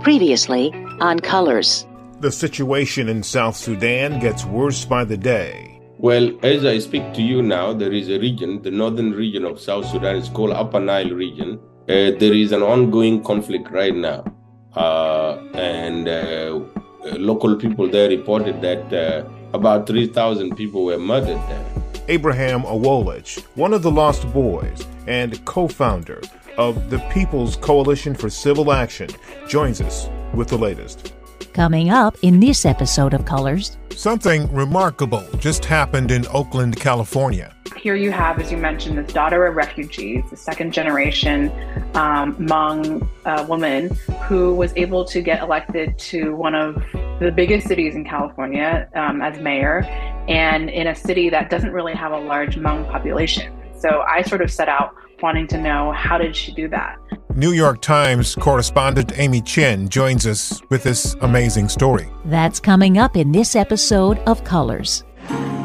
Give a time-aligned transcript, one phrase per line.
[0.00, 1.86] Previously on Colors.
[2.20, 5.78] The situation in South Sudan gets worse by the day.
[5.98, 9.60] Well, as I speak to you now, there is a region, the northern region of
[9.60, 11.60] South Sudan is called Upper Nile region.
[11.82, 14.24] Uh, there is an ongoing conflict right now.
[14.74, 16.60] Uh, and uh,
[17.18, 21.66] local people there reported that uh, about 3,000 people were murdered there.
[22.08, 26.22] Abraham Awolich, one of the Lost Boys and co founder
[26.56, 29.08] of the People's Coalition for Civil Action,
[29.48, 31.12] joins us with the latest.
[31.52, 33.76] Coming up in this episode of Colors.
[33.90, 37.54] Something remarkable just happened in Oakland, California.
[37.76, 41.50] Here you have, as you mentioned, this daughter of refugees, the second generation
[41.94, 43.94] um, Hmong uh, woman
[44.28, 46.82] who was able to get elected to one of
[47.20, 49.82] the biggest cities in California um, as mayor,
[50.28, 53.52] and in a city that doesn't really have a large Hmong population.
[53.80, 56.96] So I sort of set out wanting to know how did she do that?
[57.34, 62.10] New York Times correspondent Amy Qin joins us with this amazing story.
[62.26, 65.04] That's coming up in this episode of Colors.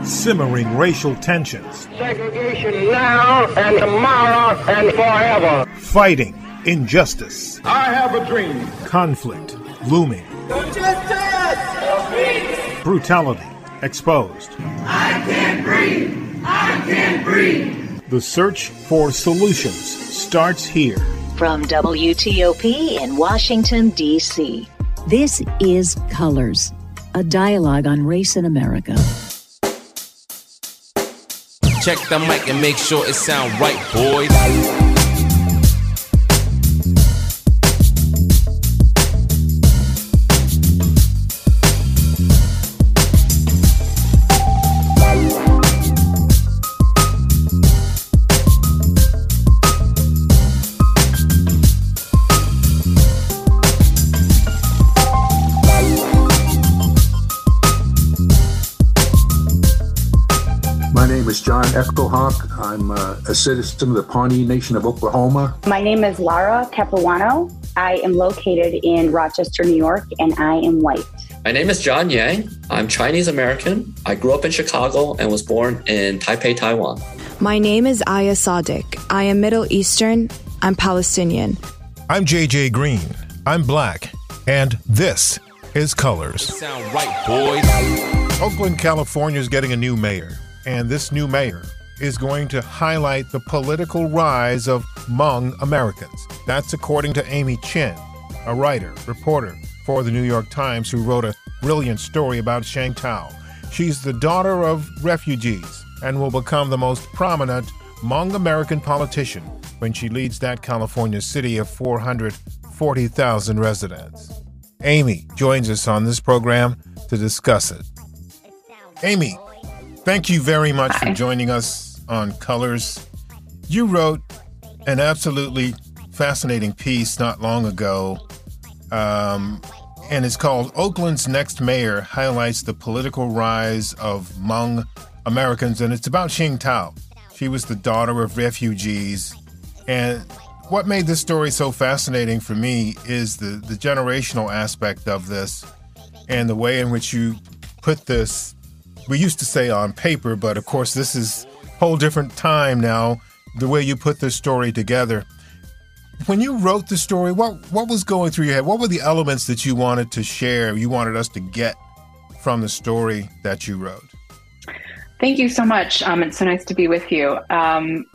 [0.04, 1.88] Simmering racial tensions.
[1.98, 5.70] Segregation now and tomorrow and forever.
[5.78, 7.60] Fighting injustice.
[7.66, 8.68] I have a dream.
[8.86, 9.58] Conflict
[9.88, 10.26] looming.
[12.84, 13.48] Brutality
[13.82, 14.52] exposed.
[14.60, 16.44] I can't breathe.
[16.46, 17.85] I can't breathe.
[18.08, 19.84] The search for solutions
[20.16, 21.00] starts here.
[21.38, 24.70] From WTOP in Washington, D.C.
[25.08, 26.72] This is Colors,
[27.16, 28.96] a dialogue on race in America.
[31.82, 35.05] Check the mic and make sure it sound right, boys.
[61.76, 62.58] Echohawk.
[62.58, 65.60] I'm uh, a citizen of the Pawnee Nation of Oklahoma.
[65.68, 67.52] My name is Lara Capuano.
[67.76, 71.04] I am located in Rochester, New York, and I am white.
[71.44, 72.50] My name is John Yang.
[72.70, 73.94] I'm Chinese American.
[74.06, 77.02] I grew up in Chicago and was born in Taipei, Taiwan.
[77.42, 79.06] My name is Aya Sadiq.
[79.10, 80.30] I am Middle Eastern.
[80.62, 81.58] I'm Palestinian.
[82.10, 83.02] I'm JJ Green.
[83.46, 84.14] I'm black.
[84.48, 85.40] And this
[85.74, 86.42] is Colors.
[86.58, 88.42] Sound right, boys.
[88.42, 91.64] Oakland, California is getting a new mayor and this new mayor
[92.02, 96.28] is going to highlight the political rise of Hmong Americans.
[96.46, 97.98] That's according to Amy Qin,
[98.46, 99.56] a writer, reporter
[99.86, 103.34] for the New York Times who wrote a brilliant story about Sheng Thao.
[103.72, 107.68] She's the daughter of refugees and will become the most prominent
[108.02, 109.44] Hmong American politician
[109.80, 114.34] when she leads that California city of 440,000 residents.
[114.84, 116.78] Amy joins us on this program
[117.10, 117.86] to discuss it.
[119.04, 119.38] Amy,
[120.06, 123.08] Thank you very much for joining us on Colors.
[123.68, 124.22] You wrote
[124.86, 125.74] an absolutely
[126.12, 128.20] fascinating piece not long ago,
[128.92, 129.60] um,
[130.12, 134.86] and it's called Oakland's Next Mayor Highlights the Political Rise of Hmong
[135.26, 136.96] Americans, and it's about Sheng Thao.
[137.34, 139.34] She was the daughter of refugees.
[139.88, 140.22] And
[140.70, 145.66] what made this story so fascinating for me is the, the generational aspect of this
[146.30, 147.38] and the way in which you
[147.82, 148.54] put this
[149.08, 152.80] we used to say on paper, but of course, this is a whole different time
[152.80, 153.22] now,
[153.60, 155.26] the way you put this story together.
[156.28, 158.66] When you wrote the story, what, what was going through your head?
[158.66, 161.76] What were the elements that you wanted to share, you wanted us to get
[162.42, 164.04] from the story that you wrote?
[165.20, 166.04] Thank you so much.
[166.04, 167.38] Um, it's so nice to be with you.
[167.50, 168.06] Um,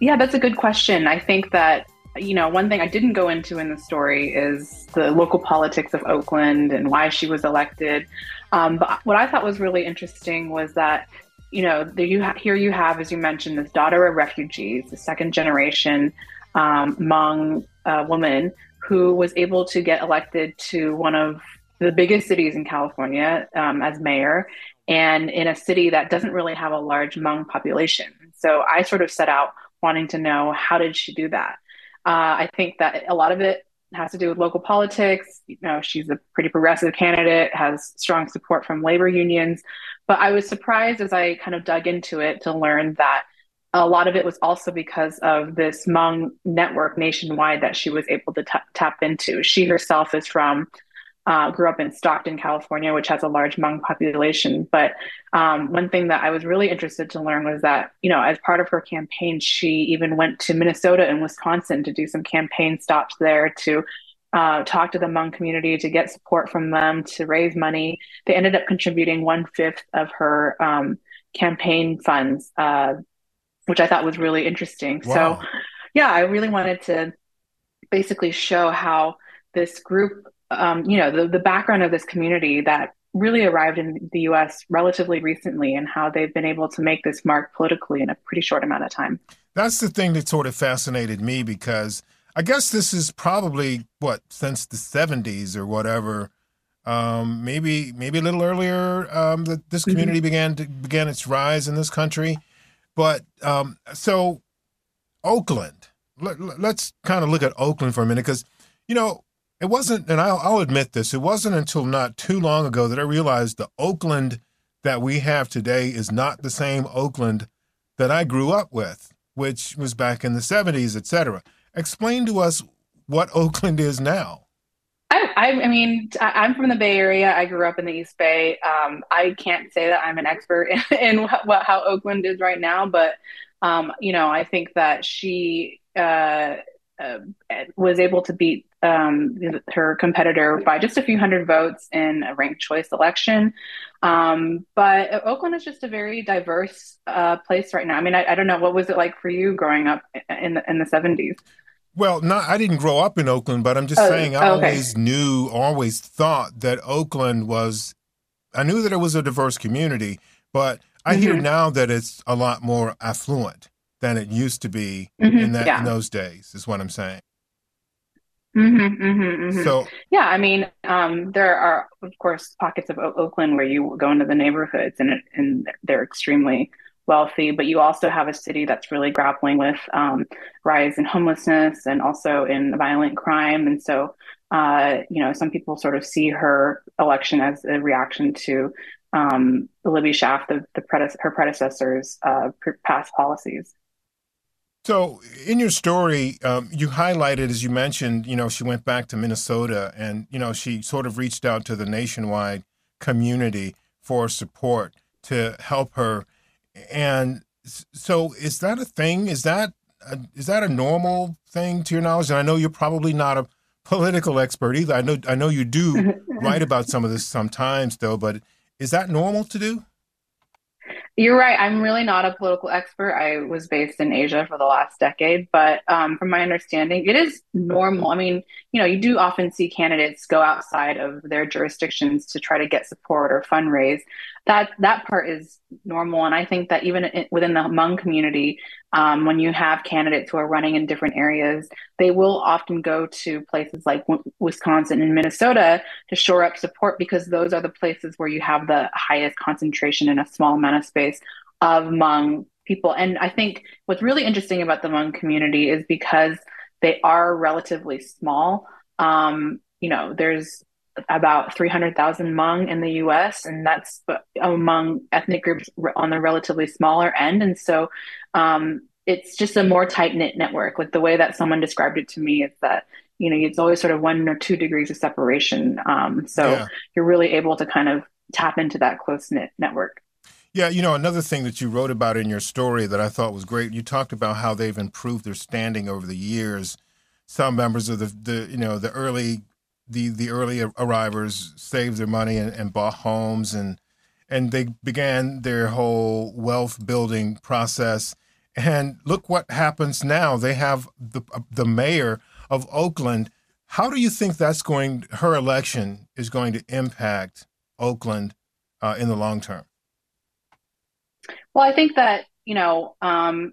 [0.00, 1.06] yeah, that's a good question.
[1.06, 1.86] I think that
[2.16, 5.94] you know, one thing I didn't go into in the story is the local politics
[5.94, 8.06] of Oakland and why she was elected.
[8.52, 11.08] Um, but what I thought was really interesting was that,
[11.50, 14.90] you know, there you ha- here you have, as you mentioned, this daughter of refugees,
[14.90, 16.12] the second generation
[16.54, 18.52] um, Hmong uh, woman
[18.82, 21.40] who was able to get elected to one of
[21.78, 24.48] the biggest cities in California um, as mayor,
[24.88, 28.12] and in a city that doesn't really have a large Hmong population.
[28.36, 29.50] So I sort of set out
[29.82, 31.56] wanting to know how did she do that.
[32.04, 33.64] Uh, I think that a lot of it
[33.94, 35.42] has to do with local politics.
[35.46, 39.62] You know, she's a pretty progressive candidate, has strong support from labor unions.
[40.06, 43.24] But I was surprised as I kind of dug into it to learn that
[43.72, 48.04] a lot of it was also because of this Hmong network nationwide that she was
[48.08, 49.42] able to t- tap into.
[49.42, 50.66] She herself is from
[51.26, 54.66] uh, grew up in Stockton, California, which has a large Hmong population.
[54.70, 54.92] But
[55.32, 58.38] um, one thing that I was really interested to learn was that, you know, as
[58.38, 62.80] part of her campaign, she even went to Minnesota and Wisconsin to do some campaign
[62.80, 63.84] stops there to
[64.32, 67.98] uh, talk to the Hmong community to get support from them to raise money.
[68.26, 70.98] They ended up contributing one fifth of her um,
[71.34, 72.94] campaign funds, uh,
[73.66, 75.02] which I thought was really interesting.
[75.04, 75.14] Wow.
[75.14, 75.46] So,
[75.94, 77.12] yeah, I really wanted to
[77.90, 79.16] basically show how
[79.52, 84.08] this group, um, you know, the, the background of this community that really arrived in
[84.12, 88.10] the US relatively recently and how they've been able to make this mark politically in
[88.10, 89.18] a pretty short amount of time.
[89.54, 92.02] That's the thing that sort of fascinated me because
[92.36, 96.30] I guess this is probably what since the 70s or whatever.
[96.86, 99.90] Um, maybe maybe a little earlier um, that this mm-hmm.
[99.90, 100.24] community mm-hmm.
[100.24, 102.38] began to, began its rise in this country,
[102.96, 104.40] but um, so
[105.24, 105.88] Oakland.
[106.22, 108.44] Let, us kind of look at Oakland for a minute because
[108.88, 109.24] you know
[109.60, 112.98] it wasn't, and I'll, I'll admit this, it wasn't until not too long ago that
[112.98, 114.40] I realized the Oakland
[114.82, 117.46] that we have today is not the same Oakland
[117.98, 121.42] that I grew up with, which was back in the 70s, et cetera.
[121.74, 122.62] Explain to us
[123.06, 124.46] what Oakland is now.
[125.10, 127.34] I, I, mean, I'm from the Bay Area.
[127.34, 128.58] I grew up in the East Bay.
[128.58, 132.40] Um, I can't say that I'm an expert in, in what, what, how Oakland is
[132.40, 133.14] right now, but
[133.62, 136.56] um, you know, I think that she uh,
[136.98, 137.18] uh,
[137.76, 139.36] was able to beat um,
[139.72, 143.52] her competitor by just a few hundred votes in a ranked choice election.
[144.02, 147.96] Um, but Oakland is just a very diverse uh, place right now.
[147.96, 150.54] I mean, I, I, don't know what was it like for you growing up in
[150.54, 151.36] the in the seventies.
[151.94, 154.68] Well, not I didn't grow up in Oakland, but I'm just oh, saying I okay.
[154.68, 157.94] always knew, always thought that Oakland was.
[158.54, 160.18] I knew that it was a diverse community,
[160.52, 161.22] but I mm-hmm.
[161.22, 163.68] hear now that it's a lot more affluent
[164.00, 165.80] than it used to be mm-hmm, in that yeah.
[165.80, 166.52] in those days.
[166.54, 167.20] Is what I'm saying.
[168.56, 169.62] Mm-hmm, mm-hmm, mm-hmm.
[169.62, 173.96] So yeah, I mean, um, there are of course pockets of o- Oakland where you
[173.98, 176.70] go into the neighborhoods and it, and they're extremely
[177.06, 180.24] wealthy, but you also have a city that's really grappling with um,
[180.64, 183.66] rise in homelessness and also in violent crime.
[183.66, 184.14] And so,
[184.50, 188.72] uh, you know, some people sort of see her election as a reaction to
[189.12, 192.50] um, Libby Schaaf, the, the prede- her predecessor's uh,
[192.84, 193.74] past policies.
[194.90, 199.06] So, in your story, um, you highlighted, as you mentioned, you know, she went back
[199.10, 202.64] to Minnesota and, you know, she sort of reached out to the nationwide
[202.98, 206.26] community for support to help her.
[206.92, 209.28] And so, is that a thing?
[209.28, 209.74] Is that
[210.10, 212.30] a, is that a normal thing to your knowledge?
[212.30, 213.46] And I know you're probably not a
[213.84, 214.94] political expert either.
[214.94, 218.16] I know I know you do write about some of this sometimes, though.
[218.16, 218.42] But
[218.80, 219.84] is that normal to do?
[221.16, 221.58] You're right.
[221.58, 223.12] I'm really not a political expert.
[223.12, 227.16] I was based in Asia for the last decade, but um, from my understanding, it
[227.16, 228.10] is normal.
[228.10, 228.42] I mean,
[228.72, 232.66] you know, you do often see candidates go outside of their jurisdictions to try to
[232.66, 234.00] get support or fundraise.
[234.50, 238.58] That that part is normal, and I think that even within the Hmong community,
[238.92, 241.68] um, when you have candidates who are running in different areas,
[242.00, 244.04] they will often go to places like
[244.40, 248.66] Wisconsin and Minnesota to shore up support because those are the places where you have
[248.66, 251.20] the highest concentration in a small amount of space
[251.60, 252.92] of Hmong people.
[252.92, 256.36] And I think what's really interesting about the Hmong community is because
[256.82, 258.66] they are relatively small.
[258.98, 260.64] Um, you know, there's
[261.08, 264.02] about 300,000 Hmong in the US, and that's
[264.40, 267.42] among ethnic groups on the relatively smaller end.
[267.42, 267.90] And so
[268.34, 270.78] um, it's just a more tight knit network.
[270.78, 272.86] Like the way that someone described it to me is that,
[273.18, 275.80] you know, it's always sort of one or two degrees of separation.
[275.86, 276.66] Um, so yeah.
[276.94, 280.02] you're really able to kind of tap into that close knit network.
[280.52, 283.32] Yeah, you know, another thing that you wrote about in your story that I thought
[283.32, 286.76] was great, you talked about how they've improved their standing over the years.
[287.26, 289.42] Some members of the, the you know, the early
[289.90, 293.80] the the early arrivers saved their money and, and bought homes and
[294.28, 298.14] and they began their whole wealth building process.
[298.56, 300.36] And look what happens now.
[300.36, 303.30] They have the the mayor of Oakland.
[303.66, 305.06] How do you think that's going?
[305.10, 307.46] Her election is going to impact
[307.78, 308.34] Oakland
[308.80, 309.64] uh, in the long term.
[311.54, 313.52] Well, I think that you know um,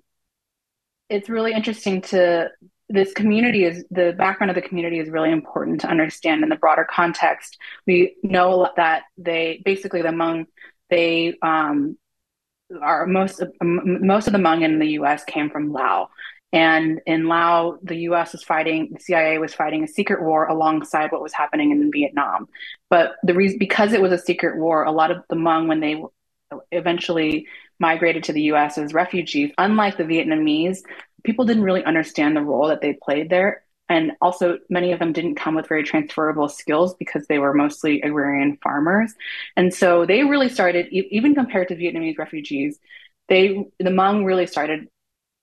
[1.09, 2.49] it's really interesting to
[2.89, 6.55] this community is the background of the community is really important to understand in the
[6.55, 7.57] broader context.
[7.85, 10.45] We know that they basically the Hmong
[10.89, 11.97] they um,
[12.81, 15.23] are most most of the Hmong in the U.S.
[15.25, 16.09] came from Lao,
[16.53, 18.31] and in Lao, the U.S.
[18.31, 22.47] was fighting, the CIA was fighting a secret war alongside what was happening in Vietnam.
[22.89, 25.81] But the reason because it was a secret war, a lot of the Hmong when
[25.81, 26.01] they
[26.71, 27.47] eventually
[27.79, 30.79] migrated to the US as refugees, unlike the Vietnamese,
[31.27, 33.63] people didn't really understand the role that they played there.
[33.89, 38.01] And also, many of them didn't come with very transferable skills because they were mostly
[38.01, 39.13] agrarian farmers.
[39.55, 42.79] And so they really started, even compared to Vietnamese refugees,
[43.29, 44.87] they the Hmong really started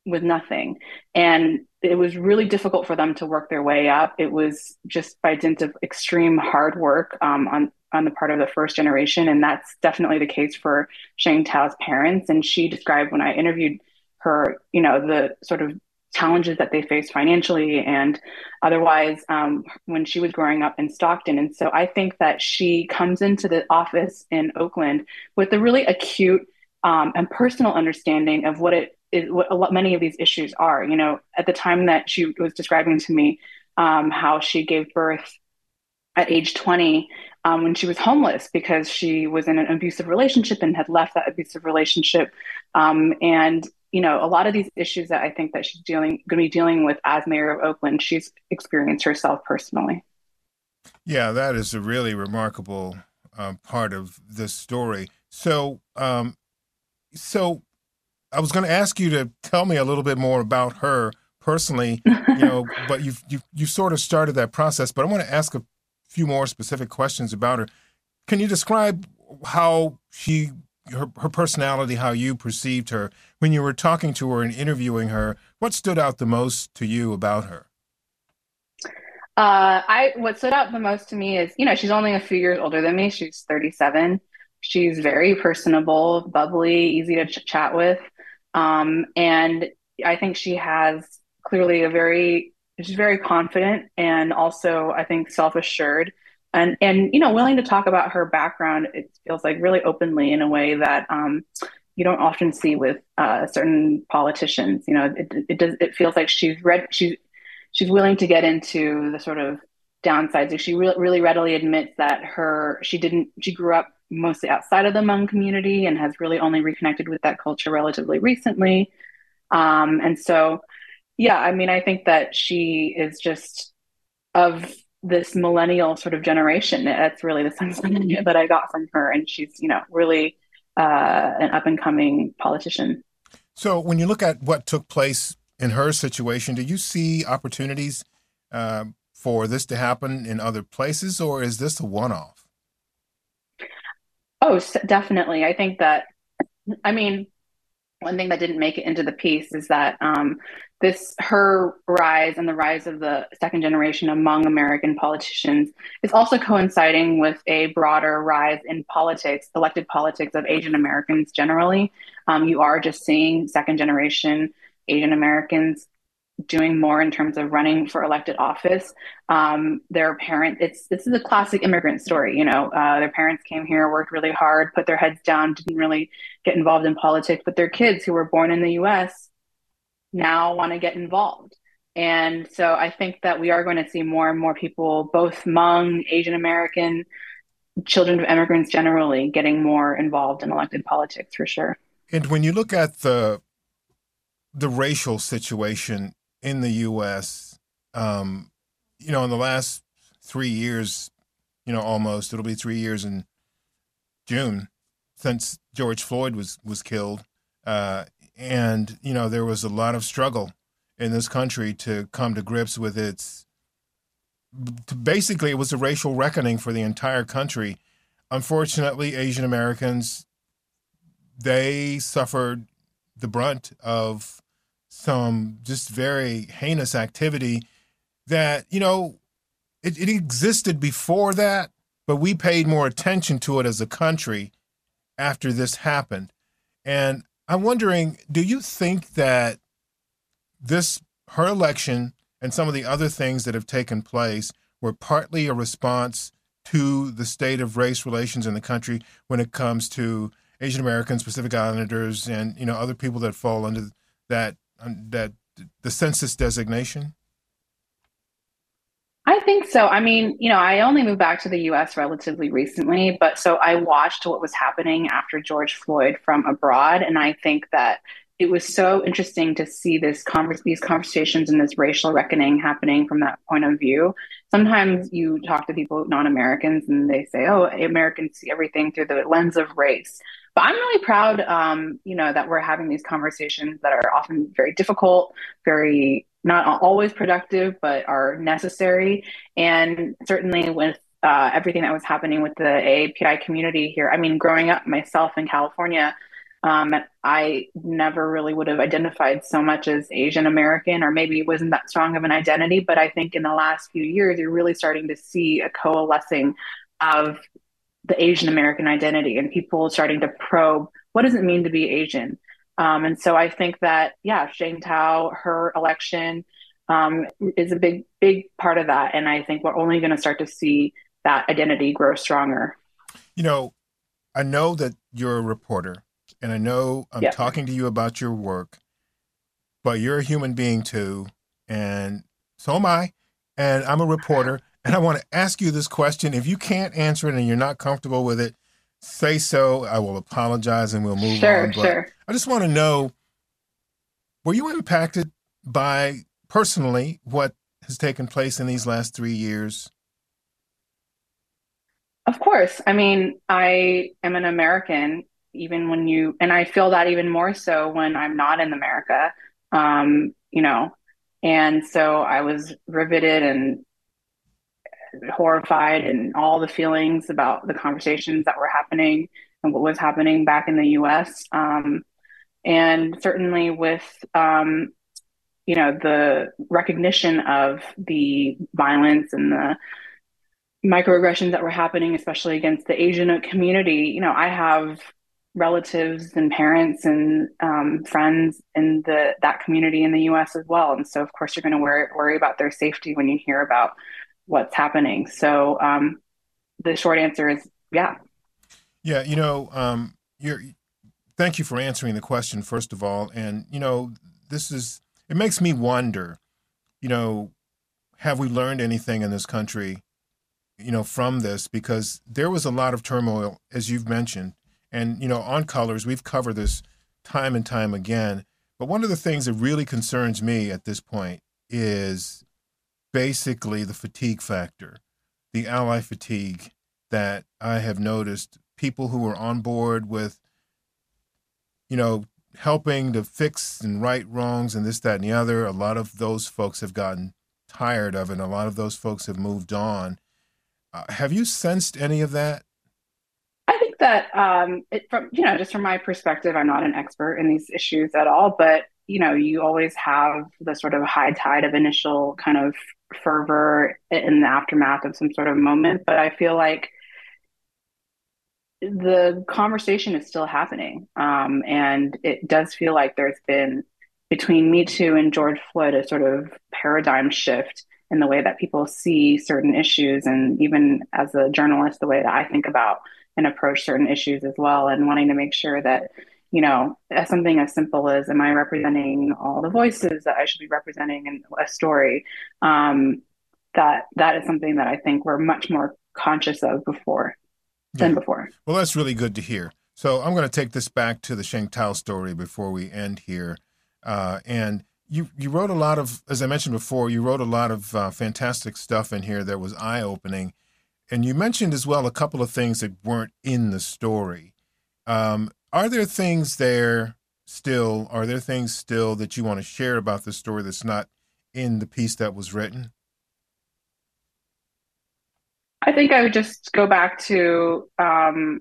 [0.07, 0.79] with nothing.
[1.14, 4.14] And it was really difficult for them to work their way up.
[4.19, 8.38] It was just by dint of extreme hard work um, on on the part of
[8.41, 12.29] the first generation, and that's definitely the case for Sheng Thao's parents.
[12.29, 13.81] And she described when I interviewed
[14.25, 15.73] her, you know, the sort of
[16.14, 18.21] challenges that they face financially and
[18.62, 21.38] otherwise um, when she was growing up in Stockton.
[21.38, 25.85] And so I think that she comes into the office in Oakland with a really
[25.85, 26.43] acute
[26.85, 30.85] um, and personal understanding of what it is, what lot, many of these issues are.
[30.85, 33.40] You know, at the time that she was describing to me
[33.76, 35.37] um, how she gave birth
[36.16, 37.09] at age 20
[37.45, 41.14] um, when she was homeless because she was in an abusive relationship and had left
[41.14, 42.33] that abusive relationship.
[42.75, 46.20] Um, and you know, a lot of these issues that I think that she's dealing
[46.28, 50.02] going to be dealing with as mayor of Oakland, she's experienced herself personally.
[51.06, 52.96] Yeah, that is a really remarkable
[53.38, 55.06] um, part of this story.
[55.28, 56.34] So, um,
[57.14, 57.62] so
[58.32, 61.12] I was going to ask you to tell me a little bit more about her
[61.40, 64.90] personally, you know, but you've, you you sort of started that process.
[64.90, 65.62] But I want to ask a
[66.08, 67.68] few more specific questions about her.
[68.26, 69.06] Can you describe
[69.44, 70.50] how she,
[70.91, 75.09] her, her personality, how you perceived her when you were talking to her and interviewing
[75.09, 75.37] her?
[75.59, 77.67] What stood out the most to you about her?
[79.37, 82.21] Uh, I what stood out the most to me is, you know, she's only a
[82.21, 83.11] few years older than me.
[83.11, 84.21] She's 37.
[84.61, 87.99] She's very personable, bubbly, easy to ch- chat with.
[88.55, 89.69] Um, and
[90.05, 91.05] I think she has
[91.45, 96.12] clearly a very, she's very confident and also I think self-assured
[96.54, 98.88] and, and, you know, willing to talk about her background.
[98.94, 101.44] It feels like really openly in a way that, um,
[101.96, 104.82] you don't often see with uh, certain politicians.
[104.88, 105.76] You know, it, it does.
[105.80, 106.88] It feels like she's read.
[106.90, 107.14] She's
[107.70, 109.61] she's willing to get into the sort of
[110.02, 110.58] downsides.
[110.58, 114.92] She re- really readily admits that her she didn't she grew up mostly outside of
[114.92, 118.90] the Hmong community and has really only reconnected with that culture relatively recently.
[119.52, 120.62] Um, and so,
[121.16, 123.73] yeah, I mean, I think that she is just
[124.34, 126.84] of this millennial sort of generation.
[126.87, 127.80] That's really the sense
[128.25, 129.11] that I got from her.
[129.11, 130.37] And she's, you know, really
[130.76, 133.04] uh, an up and coming politician.
[133.54, 138.04] So, when you look at what took place in her situation, do you see opportunities
[138.50, 142.46] uh, for this to happen in other places, or is this a one off?
[144.40, 145.44] Oh, definitely.
[145.44, 146.06] I think that,
[146.82, 147.28] I mean,
[148.00, 150.37] one thing that didn't make it into the piece is that um,
[150.81, 155.71] this her rise and the rise of the second generation Hmong American politicians
[156.02, 161.93] is also coinciding with a broader rise in politics, elected politics of Asian Americans generally.
[162.26, 164.52] Um, you are just seeing second generation
[164.88, 165.87] Asian Americans
[166.47, 168.93] doing more in terms of running for elected office.
[169.28, 172.37] Um, their parent, it's this is a classic immigrant story.
[172.37, 175.76] You know, uh, their parents came here, worked really hard, put their heads down, didn't
[175.76, 176.11] really
[176.45, 179.31] get involved in politics, but their kids who were born in the U.S.
[180.14, 181.56] now want to get involved.
[181.97, 185.44] And so I think that we are going to see more and more people, both
[185.44, 187.04] Hmong, Asian American,
[187.85, 191.78] children of immigrants generally, getting more involved in elected politics for sure.
[192.11, 193.40] And when you look at the
[194.56, 197.59] the racial situation in the U.S.
[197.92, 198.50] Um,
[199.00, 199.83] you know, in the last
[200.23, 201.11] three years,
[201.66, 203.25] you know, almost it'll be three years in
[204.26, 204.68] June
[205.16, 207.25] since George Floyd was was killed,
[207.66, 208.04] uh,
[208.37, 210.53] and you know there was a lot of struggle
[210.99, 213.47] in this country to come to grips with its.
[215.03, 217.76] Basically, it was a racial reckoning for the entire country.
[218.31, 220.26] Unfortunately, Asian Americans
[221.38, 222.67] they suffered
[223.17, 224.41] the brunt of
[224.88, 227.62] some just very heinous activity
[228.26, 229.19] that, you know,
[229.83, 231.71] it, it existed before that,
[232.07, 234.53] but we paid more attention to it as a country
[235.19, 236.33] after this happened.
[236.85, 239.58] And I'm wondering, do you think that
[240.60, 245.46] this, her election and some of the other things that have taken place were partly
[245.46, 246.32] a response
[246.66, 251.22] to the state of race relations in the country when it comes to Asian Americans,
[251.22, 253.90] Pacific Islanders, and you know other people that fall under
[254.28, 255.32] that that
[255.82, 257.14] the census designation?
[259.26, 259.87] I think so.
[259.87, 263.57] I mean, you know, I only moved back to the US relatively recently, but so
[263.57, 267.02] I watched what was happening after George Floyd from abroad.
[267.02, 268.00] And I think that
[268.38, 273.07] it was so interesting to see this converse, these conversations and this racial reckoning happening
[273.09, 274.14] from that point of view.
[274.50, 279.07] Sometimes you talk to people, non Americans, and they say, oh, Americans see everything through
[279.07, 280.21] the lens of race.
[280.54, 284.52] But I'm really proud, um, you know, that we're having these conversations that are often
[284.54, 285.33] very difficult,
[285.64, 289.24] very not always productive, but are necessary.
[289.56, 294.38] And certainly with uh, everything that was happening with the AAPI community here, I mean,
[294.38, 296.14] growing up myself in California,
[296.64, 301.72] Um, I never really would have identified so much as Asian American, or maybe wasn't
[301.72, 302.80] that strong of an identity.
[302.80, 306.54] But I think in the last few years, you're really starting to see a coalescing
[307.00, 307.36] of
[308.08, 311.90] the Asian American identity and people starting to probe what does it mean to be
[312.00, 312.38] Asian.
[312.76, 316.45] Um, and so I think that yeah, Sheng Thao, her election
[316.88, 317.26] um,
[317.57, 320.38] is a big big part of that, and I think we're only going to start
[320.40, 320.93] to see
[321.25, 322.76] that identity grow stronger.
[323.37, 323.75] You know,
[324.35, 326.04] I know that you're a reporter
[326.43, 328.78] and I know I'm talking to you about your work,
[329.83, 331.26] but you're a human being too,
[331.69, 332.25] and
[332.59, 333.12] so am I,
[333.57, 336.35] and I'm a reporter, and I want to ask you this question.
[336.35, 338.54] If you can't answer it and you're not comfortable with it,
[339.04, 339.84] say so.
[339.84, 341.73] I will apologize and we'll move sure, on.
[341.75, 342.08] But sure.
[342.26, 343.11] I just want to know:
[344.44, 345.30] Were you impacted
[345.64, 349.90] by personally what has taken place in these last three years?
[352.26, 352.80] Of course.
[352.87, 357.54] I mean, I am an American even when you and I feel that even more
[357.54, 359.32] so when I'm not in America.
[359.73, 360.94] Um, you know,
[361.42, 363.84] and so I was riveted and
[365.35, 369.28] horrified and all the feelings about the conversations that were happening
[369.62, 371.44] and what was happening back in the US.
[371.52, 372.02] Um,
[372.64, 374.92] and certainly with um,
[375.66, 379.76] you know the recognition of the violence and the
[380.85, 385.00] microaggressions that were happening especially against the asian community you know i have
[385.54, 390.56] relatives and parents and um, friends in the that community in the U.S.
[390.56, 390.92] as well.
[390.92, 393.61] And so, of course, you're going to worry, worry about their safety when you hear
[393.61, 393.92] about
[394.46, 395.26] what's happening.
[395.26, 396.20] So, um,
[396.82, 398.16] the short answer is, yeah.
[399.02, 400.60] Yeah, you know, um, you're.
[401.36, 404.12] Thank you for answering the question first of all, and you know,
[404.50, 406.38] this is it makes me wonder.
[407.00, 407.50] You know,
[408.18, 410.02] have we learned anything in this country?
[410.78, 414.54] You know, from this because there was a lot of turmoil, as you've mentioned,
[414.94, 416.80] and, you know, on colors, we've covered this
[417.24, 418.44] time and time again.
[418.78, 422.44] But one of the things that really concerns me at this point is
[423.14, 424.97] basically the fatigue factor,
[425.54, 426.73] the ally fatigue
[427.12, 428.59] that I have noticed.
[428.77, 430.40] People who are on board with,
[431.88, 432.24] you know,
[432.57, 436.18] helping to fix and right wrongs and this, that, and the other, a lot of
[436.18, 437.35] those folks have gotten
[437.68, 438.35] tired of it.
[438.35, 440.18] And a lot of those folks have moved on.
[440.92, 442.64] Uh, have you sensed any of that?
[443.68, 446.94] I think that um, it, from you know just from my perspective, I'm not an
[446.94, 451.03] expert in these issues at all, but you know you always have the sort of
[451.03, 452.74] high tide of initial kind of
[453.22, 456.90] fervor in the aftermath of some sort of moment, but I feel like
[458.81, 463.85] the conversation is still happening, um, and it does feel like there's been
[464.31, 468.59] between Me Too and George Floyd a sort of paradigm shift in the way that
[468.59, 473.00] people see certain issues, and even as a journalist, the way that I think about
[473.37, 476.11] and approach certain issues as well and wanting to make sure that
[476.55, 480.45] you know as something as simple as am i representing all the voices that i
[480.45, 482.25] should be representing in a story?
[482.62, 483.23] Um,
[483.75, 487.37] that that is something that i think we're much more conscious of before
[487.95, 488.07] yeah.
[488.07, 488.49] than before.
[488.67, 489.73] Well that's really good to hear.
[489.95, 493.23] So i'm going to take this back to the sheng thao story before we end
[493.27, 493.59] here.
[494.05, 497.45] Uh, and you you wrote a lot of as i mentioned before you wrote a
[497.59, 500.53] lot of uh, fantastic stuff in here that was eye-opening.
[501.11, 504.55] And you mentioned as well a couple of things that weren't in the story.
[505.07, 508.06] Um, are there things there still?
[508.10, 511.08] Are there things still that you want to share about the story that's not
[511.52, 512.92] in the piece that was written?
[515.82, 518.60] I think I would just go back to, um,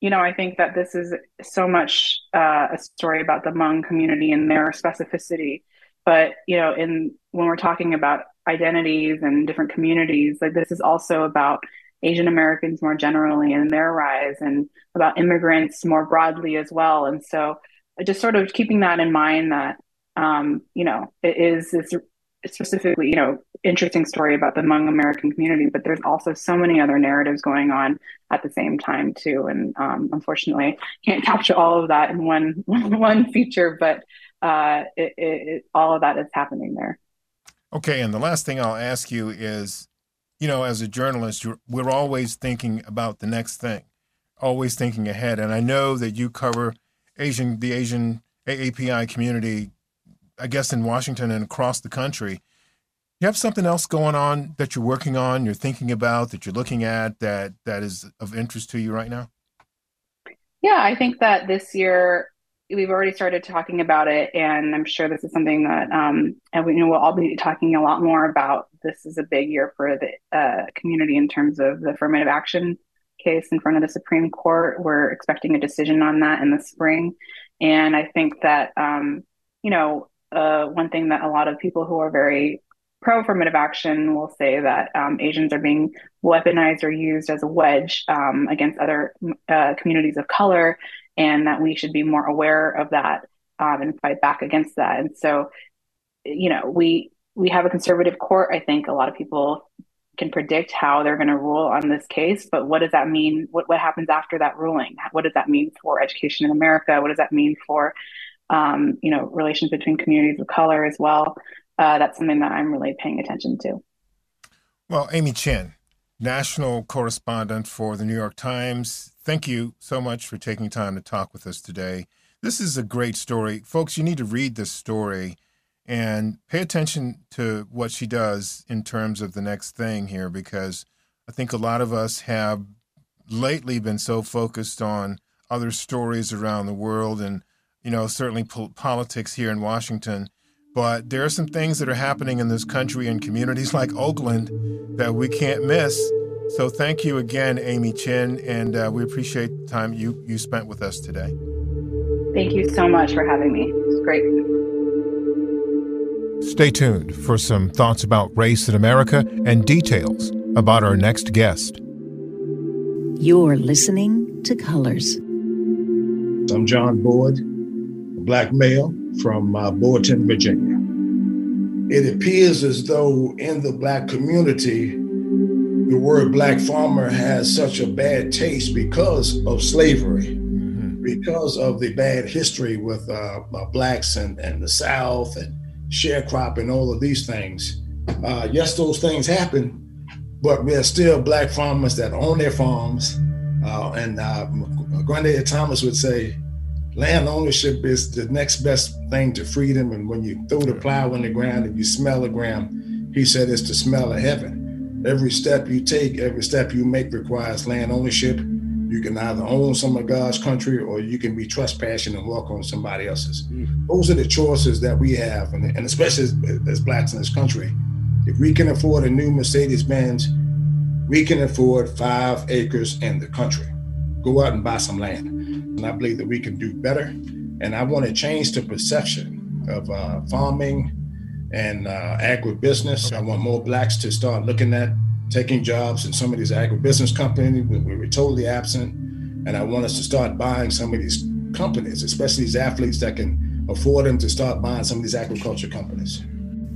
[0.00, 3.84] you know, I think that this is so much uh, a story about the Hmong
[3.84, 5.62] community and their specificity.
[6.06, 10.38] But you know, in when we're talking about identities and different communities.
[10.40, 11.60] Like this is also about
[12.04, 17.06] Asian Americans more generally and their rise and about immigrants more broadly as well.
[17.06, 17.56] And so
[18.04, 19.76] just sort of keeping that in mind that,
[20.16, 21.92] um, you know, it is this
[22.46, 26.80] specifically, you know, interesting story about the Hmong American community, but there's also so many
[26.80, 27.98] other narratives going on
[28.30, 29.46] at the same time too.
[29.46, 34.04] And um, unfortunately, can't capture all of that in one one feature, but
[34.42, 36.98] uh, it, it, all of that is happening there.
[37.72, 39.88] Okay, and the last thing I'll ask you is,
[40.38, 43.84] you know, as a journalist, we're always thinking about the next thing,
[44.38, 45.38] always thinking ahead.
[45.38, 46.74] And I know that you cover
[47.18, 49.70] Asian, the Asian AAPI community,
[50.38, 52.42] I guess in Washington and across the country.
[53.20, 56.52] You have something else going on that you're working on, you're thinking about, that you're
[56.52, 59.30] looking at that that is of interest to you right now?
[60.60, 62.33] Yeah, I think that this year
[62.70, 66.64] we've already started talking about it, and I'm sure this is something that, um, and
[66.64, 68.68] we you know we'll all be talking a lot more about.
[68.82, 72.78] This is a big year for the uh, community in terms of the affirmative action
[73.24, 74.80] case in front of the Supreme Court.
[74.80, 77.14] We're expecting a decision on that in the spring.
[77.60, 79.24] And I think that, um,
[79.62, 82.60] you know, uh, one thing that a lot of people who are very
[83.04, 85.92] pro affirmative action will say that um, Asians are being
[86.24, 89.14] weaponized or used as a wedge um, against other
[89.48, 90.78] uh, communities of color,
[91.16, 94.98] and that we should be more aware of that um, and fight back against that.
[94.98, 95.50] And so,
[96.24, 98.50] you know, we we have a conservative court.
[98.52, 99.70] I think a lot of people
[100.16, 103.48] can predict how they're going to rule on this case, but what does that mean?
[103.50, 104.96] What what happens after that ruling?
[105.12, 107.00] What does that mean for education in America?
[107.00, 107.94] What does that mean for
[108.48, 111.36] um, you know relations between communities of color as well?
[111.78, 113.82] Uh, that's something that I'm really paying attention to.
[114.88, 115.74] Well, Amy Chen,
[116.20, 121.00] national correspondent for the New York Times, thank you so much for taking time to
[121.00, 122.06] talk with us today.
[122.42, 123.60] This is a great story.
[123.60, 125.36] Folks, you need to read this story
[125.86, 130.84] and pay attention to what she does in terms of the next thing here, because
[131.28, 132.66] I think a lot of us have
[133.30, 135.18] lately been so focused on
[135.50, 137.42] other stories around the world and,
[137.82, 140.28] you know, certainly po- politics here in Washington
[140.74, 144.50] but there are some things that are happening in this country and communities like Oakland
[144.98, 145.96] that we can't miss.
[146.56, 150.66] So thank you again, Amy Chen, and uh, we appreciate the time you, you spent
[150.66, 151.32] with us today.
[152.34, 153.72] Thank you so much for having me.
[153.72, 154.24] It's great.
[156.50, 161.80] Stay tuned for some thoughts about race in America and details about our next guest.
[163.20, 165.16] You're listening to Colors.
[165.16, 170.74] I'm John Boyd, a black male from uh, Boydton, Virginia.
[171.90, 177.86] It appears as though in the Black community, the word Black farmer has such a
[177.86, 181.02] bad taste because of slavery, mm-hmm.
[181.02, 185.54] because of the bad history with uh, uh, Blacks and, and the South and
[185.90, 187.82] sharecropping and all of these things.
[188.24, 190.06] Uh, yes, those things happen,
[190.42, 193.18] but we are still Black farmers that own their farms.
[193.64, 194.46] Uh, and uh,
[195.04, 196.36] Granddaddy Thomas would say,
[196.94, 199.92] land ownership is the next best thing to freedom.
[199.92, 203.24] And when you throw the plow in the ground and you smell the ground, he
[203.24, 205.04] said it's the smell of heaven.
[205.06, 208.38] Every step you take, every step you make requires land ownership.
[208.38, 212.50] You can either own some of God's country or you can be trespassing and walk
[212.50, 213.44] on somebody else's.
[213.44, 213.86] Mm-hmm.
[213.86, 216.34] Those are the choices that we have, and, and especially as,
[216.68, 217.72] as blacks in this country.
[218.26, 220.28] If we can afford a new Mercedes Benz,
[221.08, 223.66] we can afford five acres in the country.
[224.24, 225.28] Go out and buy some land.
[225.28, 227.14] And I believe that we can do better.
[227.60, 230.90] And I want to change the perception of uh, farming
[231.52, 233.12] and uh, agribusiness.
[233.12, 234.90] I want more blacks to start looking at
[235.30, 238.94] taking jobs in some of these agribusiness companies where we're totally absent.
[239.46, 243.16] And I want us to start buying some of these companies, especially these athletes that
[243.16, 246.22] can afford them to start buying some of these agriculture companies.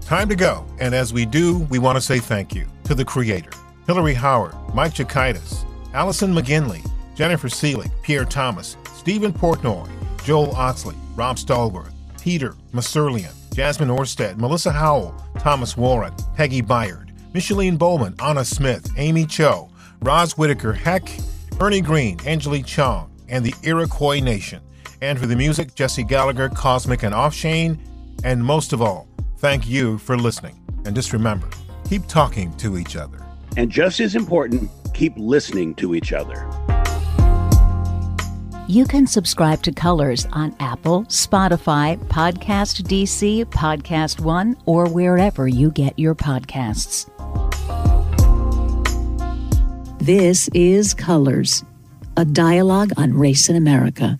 [0.00, 0.64] Time to go.
[0.80, 3.50] And as we do, we want to say thank you to the creator
[3.86, 6.80] Hillary Howard, Mike Chikaitis, Allison McGinley,
[7.14, 9.86] Jennifer Seelig, Pierre Thomas, Stephen Portnoy,
[10.24, 17.76] Joel Oxley, Rob Stallworth, Peter Musurlian, Jasmine Orsted, Melissa Howell, Thomas Warren, Peggy Byard, Micheline
[17.76, 19.68] Bowman, Anna Smith, Amy Cho,
[20.00, 21.06] Roz Whitaker Heck,
[21.60, 24.62] Ernie Green, Angelique Chong, and the Iroquois Nation.
[25.02, 27.76] And for the music, Jesse Gallagher, Cosmic and Offshane.
[28.22, 30.56] And most of all, thank you for listening.
[30.84, 31.50] And just remember,
[31.88, 33.18] keep talking to each other.
[33.56, 36.48] And just as important, keep listening to each other.
[38.68, 45.72] You can subscribe to Colors on Apple, Spotify, Podcast DC, Podcast One, or wherever you
[45.72, 47.08] get your podcasts.
[49.98, 51.64] This is Colors,
[52.16, 54.16] a dialogue on race in America.